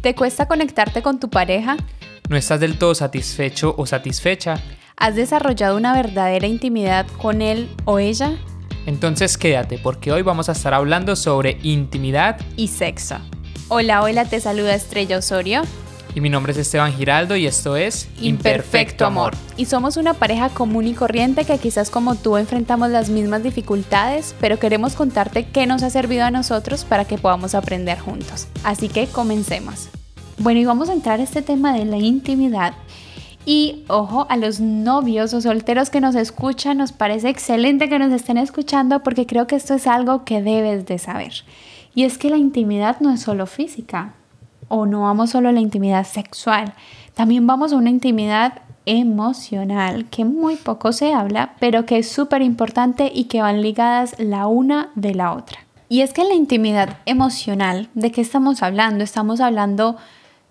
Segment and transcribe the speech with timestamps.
[0.00, 1.76] ¿Te cuesta conectarte con tu pareja?
[2.28, 4.60] ¿No estás del todo satisfecho o satisfecha?
[4.96, 8.36] ¿Has desarrollado una verdadera intimidad con él o ella?
[8.86, 13.16] Entonces quédate porque hoy vamos a estar hablando sobre intimidad y sexo.
[13.68, 15.62] Hola, hola, te saluda Estrella Osorio.
[16.14, 19.34] Y mi nombre es Esteban Giraldo y esto es Imperfecto, Amor.
[19.56, 24.34] Y somos una pareja común y corriente que quizás como tú enfrentamos las mismas dificultades,
[24.40, 28.48] pero queremos contarte qué nos ha servido a nosotros para que podamos aprender juntos.
[28.64, 29.88] Así que comencemos.
[30.38, 32.74] Bueno, y vamos a entrar a este tema de la intimidad.
[33.44, 38.12] Y ojo, a los novios o solteros que nos escuchan, nos parece excelente que nos
[38.12, 41.32] estén escuchando porque creo que esto es algo que debes de saber.
[41.94, 44.14] Y es que la intimidad no es solo física,
[44.68, 46.74] o no vamos solo a la intimidad sexual,
[47.14, 52.42] también vamos a una intimidad emocional que muy poco se habla, pero que es súper
[52.42, 55.58] importante y que van ligadas la una de la otra.
[55.90, 59.04] Y es que la intimidad emocional, ¿de qué estamos hablando?
[59.04, 59.96] Estamos hablando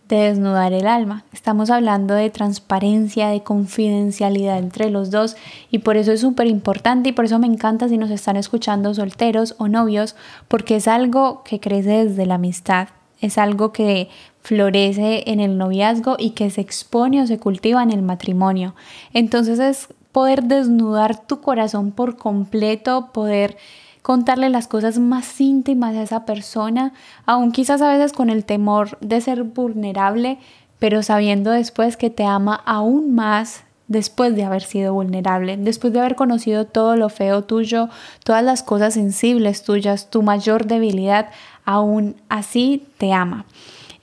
[0.08, 5.36] de desnudar el alma, estamos hablando de transparencia, de confidencialidad entre los dos
[5.70, 8.94] y por eso es súper importante y por eso me encanta si nos están escuchando
[8.94, 10.16] solteros o novios,
[10.47, 12.88] porque es algo que crece desde la amistad,
[13.22, 14.10] es algo que
[14.42, 18.76] florece en el noviazgo y que se expone o se cultiva en el matrimonio.
[19.14, 23.58] Entonces es poder desnudar tu corazón por completo, poder
[24.02, 26.94] contarle las cosas más íntimas a esa persona,
[27.26, 30.40] aun quizás a veces con el temor de ser vulnerable,
[30.80, 36.00] pero sabiendo después que te ama aún más después de haber sido vulnerable, después de
[36.00, 37.90] haber conocido todo lo feo tuyo,
[38.23, 41.30] todas las cosas sensibles tuyas, tu mayor debilidad,
[41.68, 43.46] aún así te ama.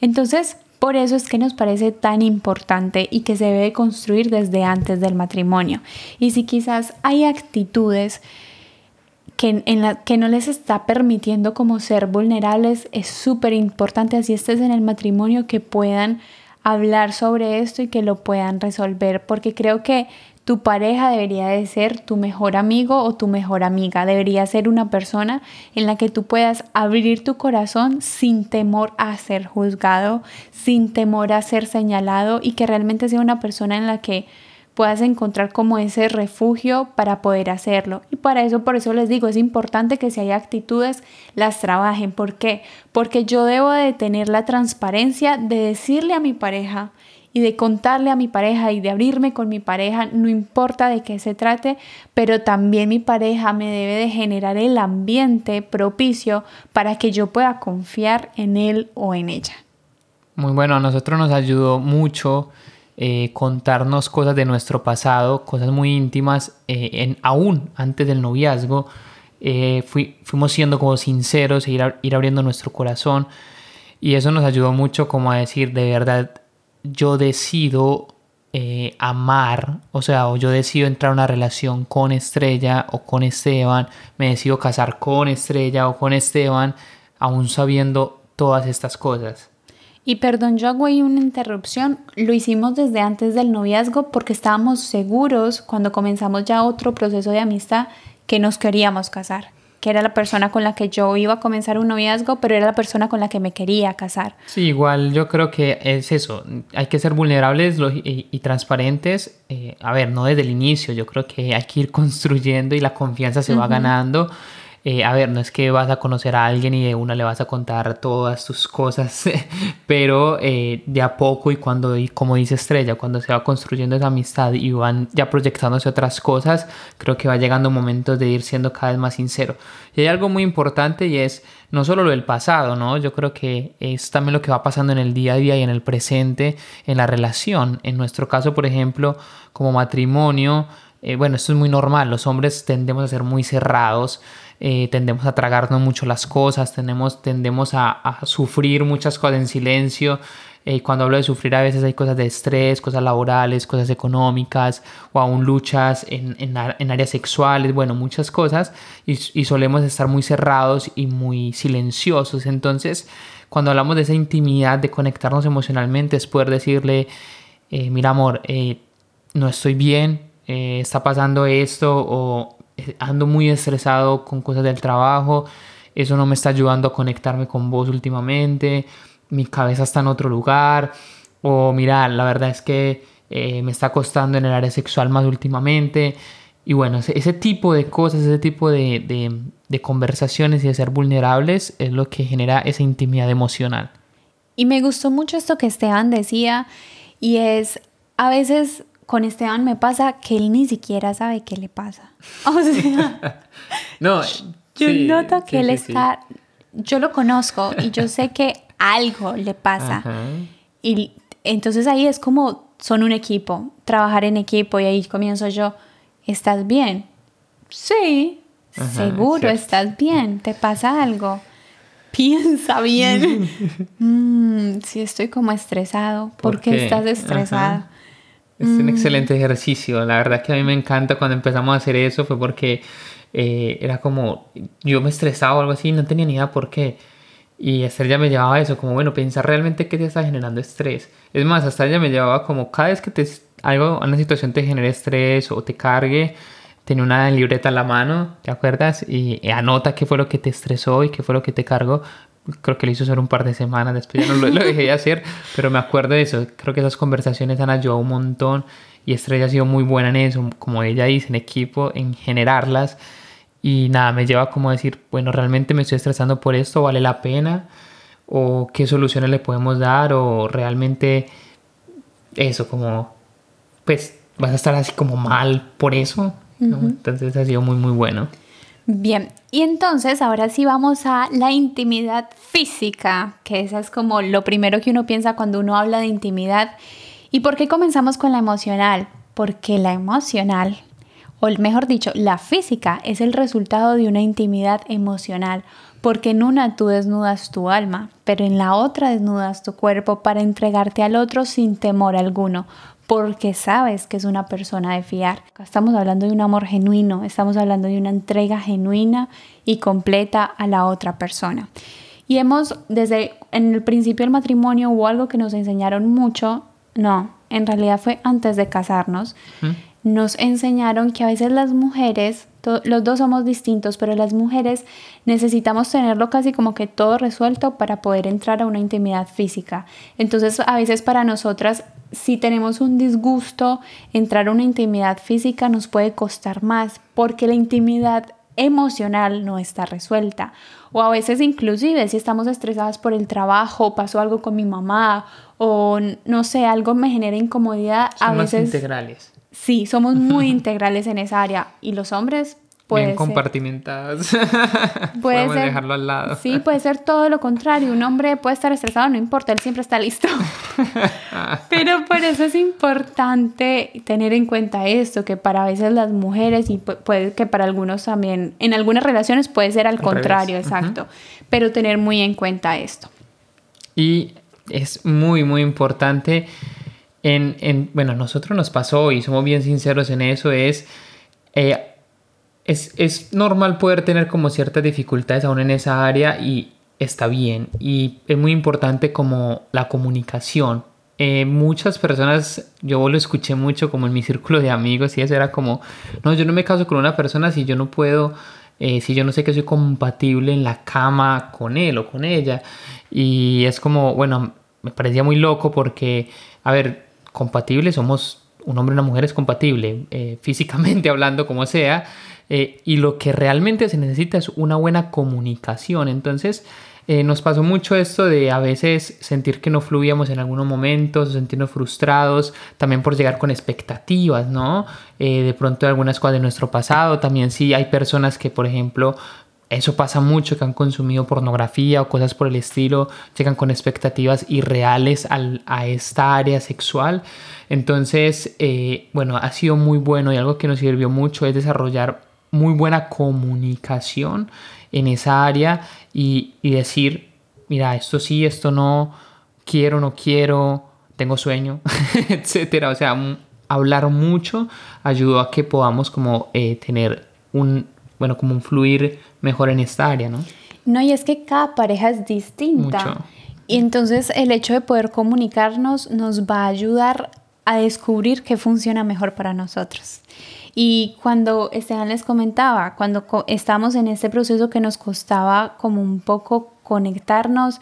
[0.00, 4.64] Entonces, por eso es que nos parece tan importante y que se debe construir desde
[4.64, 5.80] antes del matrimonio.
[6.18, 8.20] Y si quizás hay actitudes
[9.36, 14.34] que, en la, que no les está permitiendo como ser vulnerables, es súper importante, así
[14.34, 16.20] estés en el matrimonio, que puedan
[16.62, 20.06] hablar sobre esto y que lo puedan resolver, porque creo que
[20.44, 24.04] tu pareja debería de ser tu mejor amigo o tu mejor amiga.
[24.04, 25.42] Debería ser una persona
[25.74, 31.32] en la que tú puedas abrir tu corazón sin temor a ser juzgado, sin temor
[31.32, 34.26] a ser señalado y que realmente sea una persona en la que
[34.74, 38.02] puedas encontrar como ese refugio para poder hacerlo.
[38.10, 41.02] Y para eso, por eso les digo, es importante que si hay actitudes,
[41.36, 42.12] las trabajen.
[42.12, 42.62] ¿Por qué?
[42.92, 46.90] Porque yo debo de tener la transparencia de decirle a mi pareja,
[47.34, 51.02] y de contarle a mi pareja y de abrirme con mi pareja, no importa de
[51.02, 51.76] qué se trate,
[52.14, 57.58] pero también mi pareja me debe de generar el ambiente propicio para que yo pueda
[57.58, 59.54] confiar en él o en ella.
[60.36, 62.50] Muy bueno, a nosotros nos ayudó mucho
[62.96, 68.86] eh, contarnos cosas de nuestro pasado, cosas muy íntimas, eh, en, aún antes del noviazgo.
[69.40, 69.82] Eh,
[70.22, 73.26] fuimos siendo como sinceros e ir, ir abriendo nuestro corazón
[74.00, 76.30] y eso nos ayudó mucho como a decir de verdad
[76.84, 78.08] yo decido
[78.52, 83.24] eh, amar, o sea, o yo decido entrar a una relación con Estrella o con
[83.24, 86.74] Esteban, me decido casar con Estrella o con Esteban,
[87.18, 89.50] aún sabiendo todas estas cosas.
[90.04, 91.98] Y perdón, yo hago ahí una interrupción.
[92.14, 97.40] Lo hicimos desde antes del noviazgo porque estábamos seguros cuando comenzamos ya otro proceso de
[97.40, 97.88] amistad
[98.26, 101.76] que nos queríamos casar que era la persona con la que yo iba a comenzar
[101.76, 104.34] un noviazgo, pero era la persona con la que me quería casar.
[104.46, 106.42] Sí, igual yo creo que es eso,
[106.74, 111.26] hay que ser vulnerables y, transparentes, eh, a ver, no desde el inicio, yo creo
[111.26, 114.30] que hay que ir construyendo y la confianza se va ganando
[114.86, 117.24] eh, a ver, no es que vas a conocer a alguien y de una le
[117.24, 119.24] vas a contar todas tus cosas,
[119.86, 123.96] pero eh, de a poco y cuando, y como dice Estrella, cuando se va construyendo
[123.96, 126.68] esa amistad y van ya proyectándose otras cosas,
[126.98, 129.56] creo que va llegando momentos de ir siendo cada vez más sincero.
[129.96, 132.98] Y hay algo muy importante y es no solo lo del pasado, ¿no?
[132.98, 135.62] Yo creo que es también lo que va pasando en el día a día y
[135.62, 137.80] en el presente, en la relación.
[137.84, 139.16] En nuestro caso, por ejemplo,
[139.54, 140.68] como matrimonio,
[141.06, 144.22] eh, bueno, esto es muy normal, los hombres tendemos a ser muy cerrados,
[144.66, 150.20] eh, tendemos a tragarnos mucho las cosas, tendemos, tendemos a, sufrir muchas cosas en silencio.
[150.64, 153.90] Y eh, cuando hablo de sufrir a veces hay cosas de estrés, cosas laborales, cosas
[153.90, 158.72] económicas o aún luchas en, en, áreas sexuales, bueno, muchas cosas
[159.04, 162.46] y, solemos estar muy cerrados y muy silenciosos.
[162.46, 163.06] Entonces,
[163.50, 167.08] cuando hablamos de esa intimidad, de conectarnos emocionalmente, es poder decirle,
[167.68, 168.40] mira amor,
[169.34, 172.63] no estoy bien, eh, está pasando esto o eh,
[172.98, 175.44] ando muy estresado con cosas del trabajo,
[175.94, 178.86] eso no me está ayudando a conectarme con vos últimamente,
[179.30, 180.92] mi cabeza está en otro lugar,
[181.42, 185.24] o mira, la verdad es que eh, me está costando en el área sexual más
[185.24, 186.16] últimamente.
[186.64, 191.74] Y bueno, ese, tipo de cosas, ese tipo de, de conversaciones y de ser vulnerables
[191.78, 193.90] es lo que genera esa intimidad emocional.
[194.56, 196.66] Y me gustó mucho esto que Esteban decía
[197.20, 197.80] y es,
[198.16, 202.12] a veces con Esteban me pasa que él ni siquiera sabe qué le pasa.
[202.46, 203.42] O sea,
[204.00, 204.22] no,
[204.74, 206.20] yo noto que él está,
[206.72, 210.02] yo lo conozco y yo sé que algo le pasa.
[210.82, 211.12] Y
[211.44, 215.74] entonces ahí es como son un equipo, trabajar en equipo y ahí comienzo yo,
[216.26, 217.06] ¿estás bien?
[217.70, 218.40] Sí,
[218.72, 221.40] seguro estás bien, te pasa algo.
[222.10, 223.48] Piensa bien.
[223.98, 227.84] mm, si estoy como estresado, ¿por, qué estás estresado?
[228.64, 228.88] Es un mm.
[228.88, 230.04] excelente ejercicio.
[230.04, 232.82] La verdad que a mí me encanta cuando empezamos a hacer eso fue porque
[233.32, 234.50] eh, era como
[234.82, 236.96] yo me estresaba o algo así, no tenía ni idea por qué.
[237.58, 241.10] Y Esther ya me llevaba eso, como bueno, pensar realmente qué te está generando estrés.
[241.32, 243.26] Es más, hasta ella me llevaba como cada vez que te,
[243.62, 246.34] algo, una situación te genere estrés o te cargue,
[246.84, 249.04] tenía una libreta en la mano, ¿te acuerdas?
[249.08, 252.02] Y, anota qué fue lo que te estresó y qué fue lo que te cargó.
[252.60, 254.82] Creo que lo hizo hacer un par de semanas, después ya no lo, lo dejé
[254.82, 255.22] de hacer,
[255.56, 256.46] pero me acuerdo de eso.
[256.56, 258.64] Creo que esas conversaciones han ayudado un montón
[259.06, 262.98] y Estrella ha sido muy buena en eso, como ella dice, en equipo, en generarlas.
[263.62, 267.00] Y nada, me lleva como a decir, bueno, realmente me estoy estresando por esto, vale
[267.00, 267.68] la pena,
[268.26, 271.26] o qué soluciones le podemos dar, o realmente
[272.36, 273.14] eso, como,
[273.84, 278.28] pues vas a estar así como mal por eso, entonces ha sido muy, muy bueno.
[278.86, 284.42] Bien, y entonces ahora sí vamos a la intimidad física, que esa es como lo
[284.42, 286.72] primero que uno piensa cuando uno habla de intimidad.
[287.30, 289.06] ¿Y por qué comenzamos con la emocional?
[289.34, 290.78] Porque la emocional,
[291.38, 295.62] o mejor dicho, la física es el resultado de una intimidad emocional,
[296.00, 300.40] porque en una tú desnudas tu alma, pero en la otra desnudas tu cuerpo para
[300.40, 302.66] entregarte al otro sin temor alguno,
[303.06, 305.42] porque sabes que es una persona de fiar.
[305.58, 309.28] estamos hablando de un amor genuino, estamos hablando de una entrega genuina
[309.64, 311.68] y completa a la otra persona.
[312.26, 316.64] Y hemos, desde en el principio del matrimonio hubo algo que nos enseñaron mucho,
[316.94, 319.36] no, en realidad fue antes de casarnos,
[320.02, 322.46] nos enseñaron que a veces las mujeres,
[322.84, 324.84] los dos somos distintos, pero las mujeres
[325.26, 329.84] necesitamos tenerlo casi como que todo resuelto para poder entrar a una intimidad física.
[330.16, 333.80] Entonces a veces para nosotras si tenemos un disgusto,
[334.12, 338.26] entrar a una intimidad física nos puede costar más porque la intimidad
[338.56, 340.52] emocional no está resuelta.
[340.92, 345.26] O a veces inclusive si estamos estresadas por el trabajo, pasó algo con mi mamá
[345.58, 349.32] o no sé, algo me genera incomodidad, a veces integrales.
[349.50, 352.56] Sí, somos muy integrales en esa área y los hombres
[352.86, 354.28] Puede bien compartimentadas.
[355.22, 356.36] Puede Podemos dejarlo al lado.
[356.36, 357.90] Sí, puede ser todo lo contrario.
[357.90, 360.28] Un hombre puede estar estresado, no importa, él siempre está listo.
[361.70, 366.76] Pero por eso es importante tener en cuenta esto, que para veces las mujeres y
[366.76, 371.06] puede que para algunos también, en algunas relaciones puede ser al, contrario, exacto.
[371.48, 373.08] Pero tener muy en cuenta esto.
[373.96, 374.34] Y
[374.68, 376.48] es muy, muy importante.
[377.22, 380.86] En, en bueno, nosotros nos pasó y somos bien sinceros en eso, es...
[381.54, 381.92] Eh,
[382.64, 387.68] es, normal poder tener como ciertas dificultades aún en esa área y está bien.
[387.78, 390.84] Y es muy importante como la comunicación.
[391.18, 395.34] Eh, muchas personas, yo lo escuché mucho como en mi círculo de amigos y eso
[395.34, 395.80] era como,
[396.24, 398.34] no, yo no me caso con una persona si yo no puedo,
[398.80, 402.24] eh, si yo no sé que soy compatible en la cama con él o con
[402.24, 402.62] ella.
[403.10, 406.30] Y es como, bueno, me parecía muy loco porque,
[406.64, 411.66] a ver, compatible somos, un hombre y una mujer es compatible, eh, físicamente hablando como
[411.66, 412.04] sea,
[412.50, 416.08] eh, y lo que realmente se necesita es una buena comunicación.
[416.08, 416.64] Entonces,
[417.06, 421.32] eh, nos pasó mucho esto de a veces sentir que no fluíamos en algunos momentos,
[421.32, 424.86] sentirnos frustrados, también por llegar con expectativas, ¿no?
[425.18, 429.16] Eh, de pronto algunas cosas de nuestro pasado, también sí hay personas que, por ejemplo,
[429.68, 434.46] eso pasa mucho, que han consumido pornografía o cosas por el estilo, llegan con expectativas
[434.48, 437.22] irreales a esta área sexual.
[437.68, 438.56] Entonces,
[439.12, 442.23] bueno, ha sido muy bueno y algo que nos sirvió mucho es desarrollar
[442.54, 444.50] muy buena comunicación
[444.92, 445.82] en esa área
[446.12, 447.32] y, decir,
[447.68, 449.12] mira, esto sí, esto no,
[449.64, 450.84] quiero, no quiero,
[451.16, 451.80] tengo sueño,
[452.28, 452.90] etcétera.
[452.90, 453.16] O sea,
[453.68, 454.68] hablar mucho
[455.02, 457.86] ayudó a que podamos como eh, tener un,
[458.18, 460.38] bueno, como un fluir mejor en esta área, ¿no?
[460.84, 463.24] No, y es que cada pareja es distinta.
[463.66, 467.30] Y entonces el hecho de poder comunicarnos nos va a ayudar
[467.64, 470.20] a descubrir qué funciona mejor para nosotros.
[470.74, 476.20] Y cuando Esteban les comentaba, cuando estamos en este proceso que nos costaba como un
[476.20, 477.80] poco conectarnos,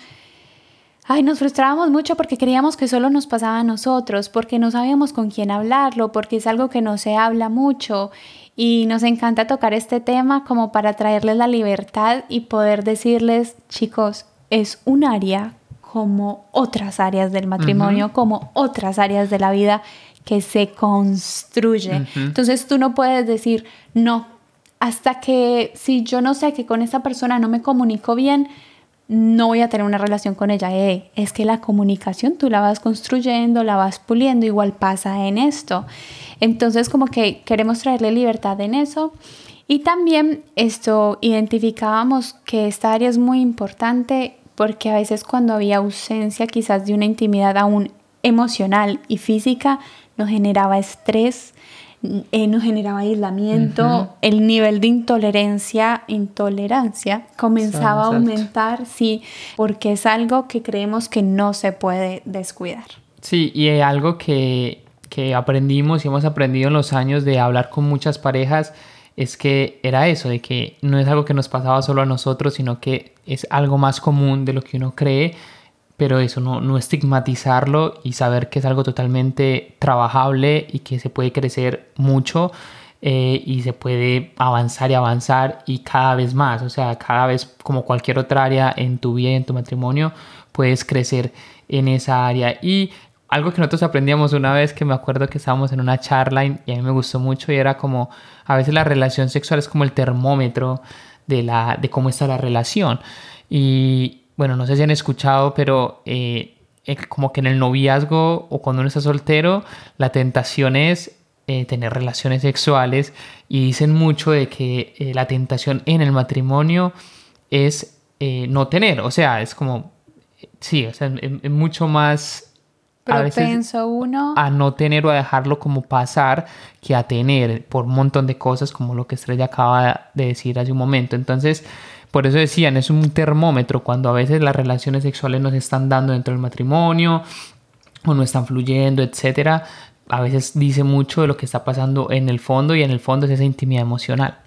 [1.06, 5.12] ay, nos frustrábamos mucho porque creíamos que solo nos pasaba a nosotros, porque no sabíamos
[5.12, 8.10] con quién hablarlo, porque es algo que no se habla mucho.
[8.56, 14.26] Y nos encanta tocar este tema como para traerles la libertad y poder decirles, chicos,
[14.50, 19.82] es un área como otras áreas del matrimonio, como otras áreas de la vida
[20.24, 22.06] que se construye.
[22.14, 23.64] Entonces tú no puedes decir,
[23.94, 24.26] no,
[24.78, 28.48] hasta que si yo no sé que con esta persona no me comunico bien,
[29.08, 30.72] no voy a tener una relación con ella.
[30.72, 35.38] Eh, es que la comunicación tú la vas construyendo, la vas puliendo, igual pasa en
[35.38, 35.84] esto.
[36.40, 39.12] Entonces como que queremos traerle libertad en eso.
[39.68, 45.78] Y también esto identificábamos que esta área es muy importante porque a veces cuando había
[45.78, 49.80] ausencia quizás de una intimidad aún emocional y física,
[50.16, 51.54] nos generaba estrés,
[52.32, 59.22] eh, nos generaba aislamiento, el nivel de intolerancia, intolerancia comenzaba a aumentar, sí,
[59.56, 62.84] porque es algo que creemos que no se puede descuidar.
[63.20, 67.70] Sí, y es algo que, que aprendimos y hemos aprendido en los años de hablar
[67.70, 68.72] con muchas parejas
[69.16, 72.54] es que era eso, de que no es algo que nos pasaba solo a nosotros,
[72.54, 75.34] sino que es algo más común de lo que uno cree
[75.96, 81.10] pero eso, no, no estigmatizarlo y saber que es algo totalmente trabajable y que se
[81.10, 82.52] puede crecer mucho
[83.04, 87.52] eh, y se puede avanzar y avanzar y cada vez más, o sea, cada vez
[87.62, 90.12] como cualquier otra área en tu vida y en tu matrimonio,
[90.52, 91.32] puedes crecer
[91.68, 92.58] en esa área.
[92.62, 92.90] Y
[93.28, 96.50] algo que nosotros aprendíamos una vez que me acuerdo que estábamos en una charla y
[96.50, 98.10] a mí me gustó mucho y era como
[98.44, 100.82] a veces la relación sexual es como el termómetro
[101.26, 103.00] de, la, de cómo está la relación.
[103.48, 106.56] Y, bueno, no sé si han escuchado, pero eh,
[107.08, 109.62] como que en el noviazgo o cuando uno está soltero,
[109.98, 111.12] la tentación es
[111.46, 113.12] eh, tener relaciones sexuales
[113.48, 116.92] y dicen mucho de que eh, la tentación en el matrimonio
[117.50, 117.98] es
[118.48, 119.92] no tener, o sea, es como,
[120.58, 122.52] sí, o sea, es, mucho más
[123.04, 126.46] propenso uno a no tener o a dejarlo como pasar
[126.80, 130.58] que a tener por un montón de cosas como lo que Estrella acaba de decir
[130.58, 131.14] hace un momento.
[131.14, 131.64] Entonces,
[132.12, 135.88] por eso decían, es un termómetro cuando a veces las relaciones sexuales no se están
[135.88, 137.22] dando dentro del matrimonio
[138.04, 139.64] o no están fluyendo, etcétera.
[140.08, 143.00] A veces dice mucho de lo que está pasando en el fondo y en el
[143.00, 144.38] fondo es esa intimidad emocional.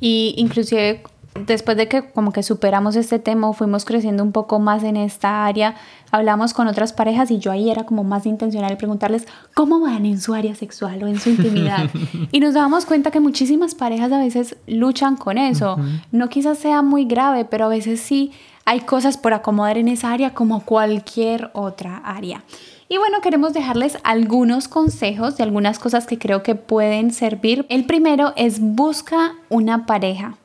[0.00, 1.02] Y inclusive
[1.34, 5.46] después de que como que superamos este tema, fuimos creciendo un poco más en esta
[5.46, 5.74] área,
[6.10, 10.20] hablamos con otras parejas y yo ahí era como más intencional preguntarles cómo van en
[10.20, 11.90] su área sexual o en su intimidad.
[12.32, 15.76] y nos dábamos cuenta que muchísimas parejas a veces luchan con eso.
[16.12, 18.32] No quizás sea muy grave, pero a veces sí
[18.64, 22.44] hay cosas por acomodar en esa área como cualquier otra área.
[22.88, 27.66] Y bueno, queremos dejarles algunos consejos de algunas cosas que creo que pueden servir.
[27.70, 30.36] El primero es busca una pareja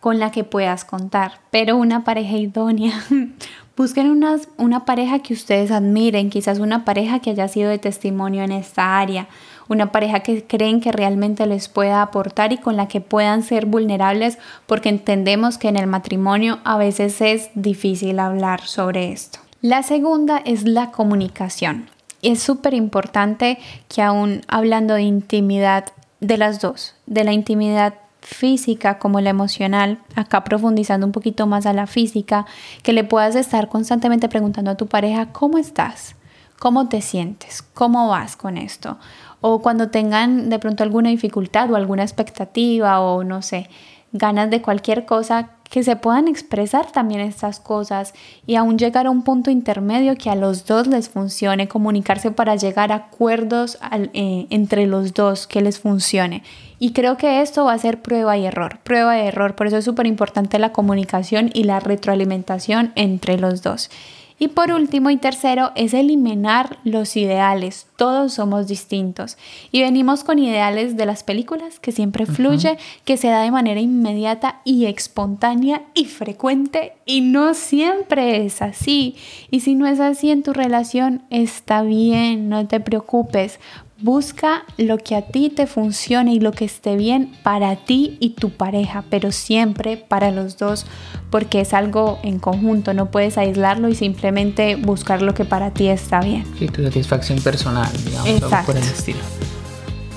[0.00, 3.04] con la que puedas contar, pero una pareja idónea.
[3.76, 8.42] Busquen una, una pareja que ustedes admiren, quizás una pareja que haya sido de testimonio
[8.42, 9.28] en esta área,
[9.68, 13.66] una pareja que creen que realmente les pueda aportar y con la que puedan ser
[13.66, 19.38] vulnerables, porque entendemos que en el matrimonio a veces es difícil hablar sobre esto.
[19.60, 21.88] La segunda es la comunicación.
[22.22, 25.86] Es súper importante que aún hablando de intimidad
[26.20, 31.66] de las dos, de la intimidad física como la emocional, acá profundizando un poquito más
[31.66, 32.46] a la física,
[32.82, 36.16] que le puedas estar constantemente preguntando a tu pareja, ¿cómo estás?
[36.58, 37.62] ¿Cómo te sientes?
[37.62, 38.98] ¿Cómo vas con esto?
[39.40, 43.70] O cuando tengan de pronto alguna dificultad o alguna expectativa o no sé,
[44.12, 48.14] ganas de cualquier cosa, que se puedan expresar también estas cosas
[48.46, 52.56] y aún llegar a un punto intermedio que a los dos les funcione, comunicarse para
[52.56, 56.42] llegar a acuerdos eh, entre los dos que les funcione.
[56.78, 59.78] Y creo que esto va a ser prueba y error, prueba y error, por eso
[59.78, 63.90] es súper importante la comunicación y la retroalimentación entre los dos.
[64.38, 67.86] Y por último y tercero es eliminar los ideales.
[67.96, 69.36] Todos somos distintos.
[69.72, 73.80] Y venimos con ideales de las películas que siempre fluye, que se da de manera
[73.80, 76.92] inmediata y espontánea y frecuente.
[77.04, 79.16] Y no siempre es así.
[79.50, 83.58] Y si no es así en tu relación, está bien, no te preocupes.
[84.00, 88.30] Busca lo que a ti te funcione y lo que esté bien para ti y
[88.30, 90.86] tu pareja, pero siempre para los dos,
[91.30, 95.88] porque es algo en conjunto, no puedes aislarlo y simplemente buscar lo que para ti
[95.88, 96.44] está bien.
[96.60, 98.66] Sí, tu satisfacción personal, digamos, Exacto.
[98.66, 99.18] por el estilo.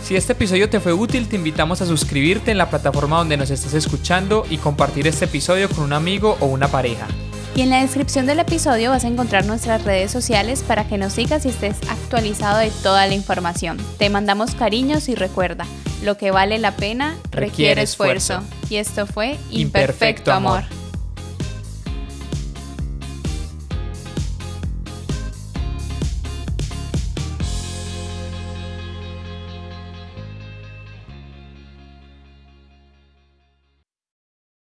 [0.03, 3.49] Si este episodio te fue útil, te invitamos a suscribirte en la plataforma donde nos
[3.49, 7.07] estás escuchando y compartir este episodio con un amigo o una pareja.
[7.53, 11.13] Y en la descripción del episodio vas a encontrar nuestras redes sociales para que nos
[11.13, 13.77] sigas y estés actualizado de toda la información.
[13.97, 15.65] Te mandamos cariños y recuerda,
[16.01, 18.41] lo que vale la pena requiere, esfuerzo.
[18.69, 20.63] Y esto fue Imperfecto, amor.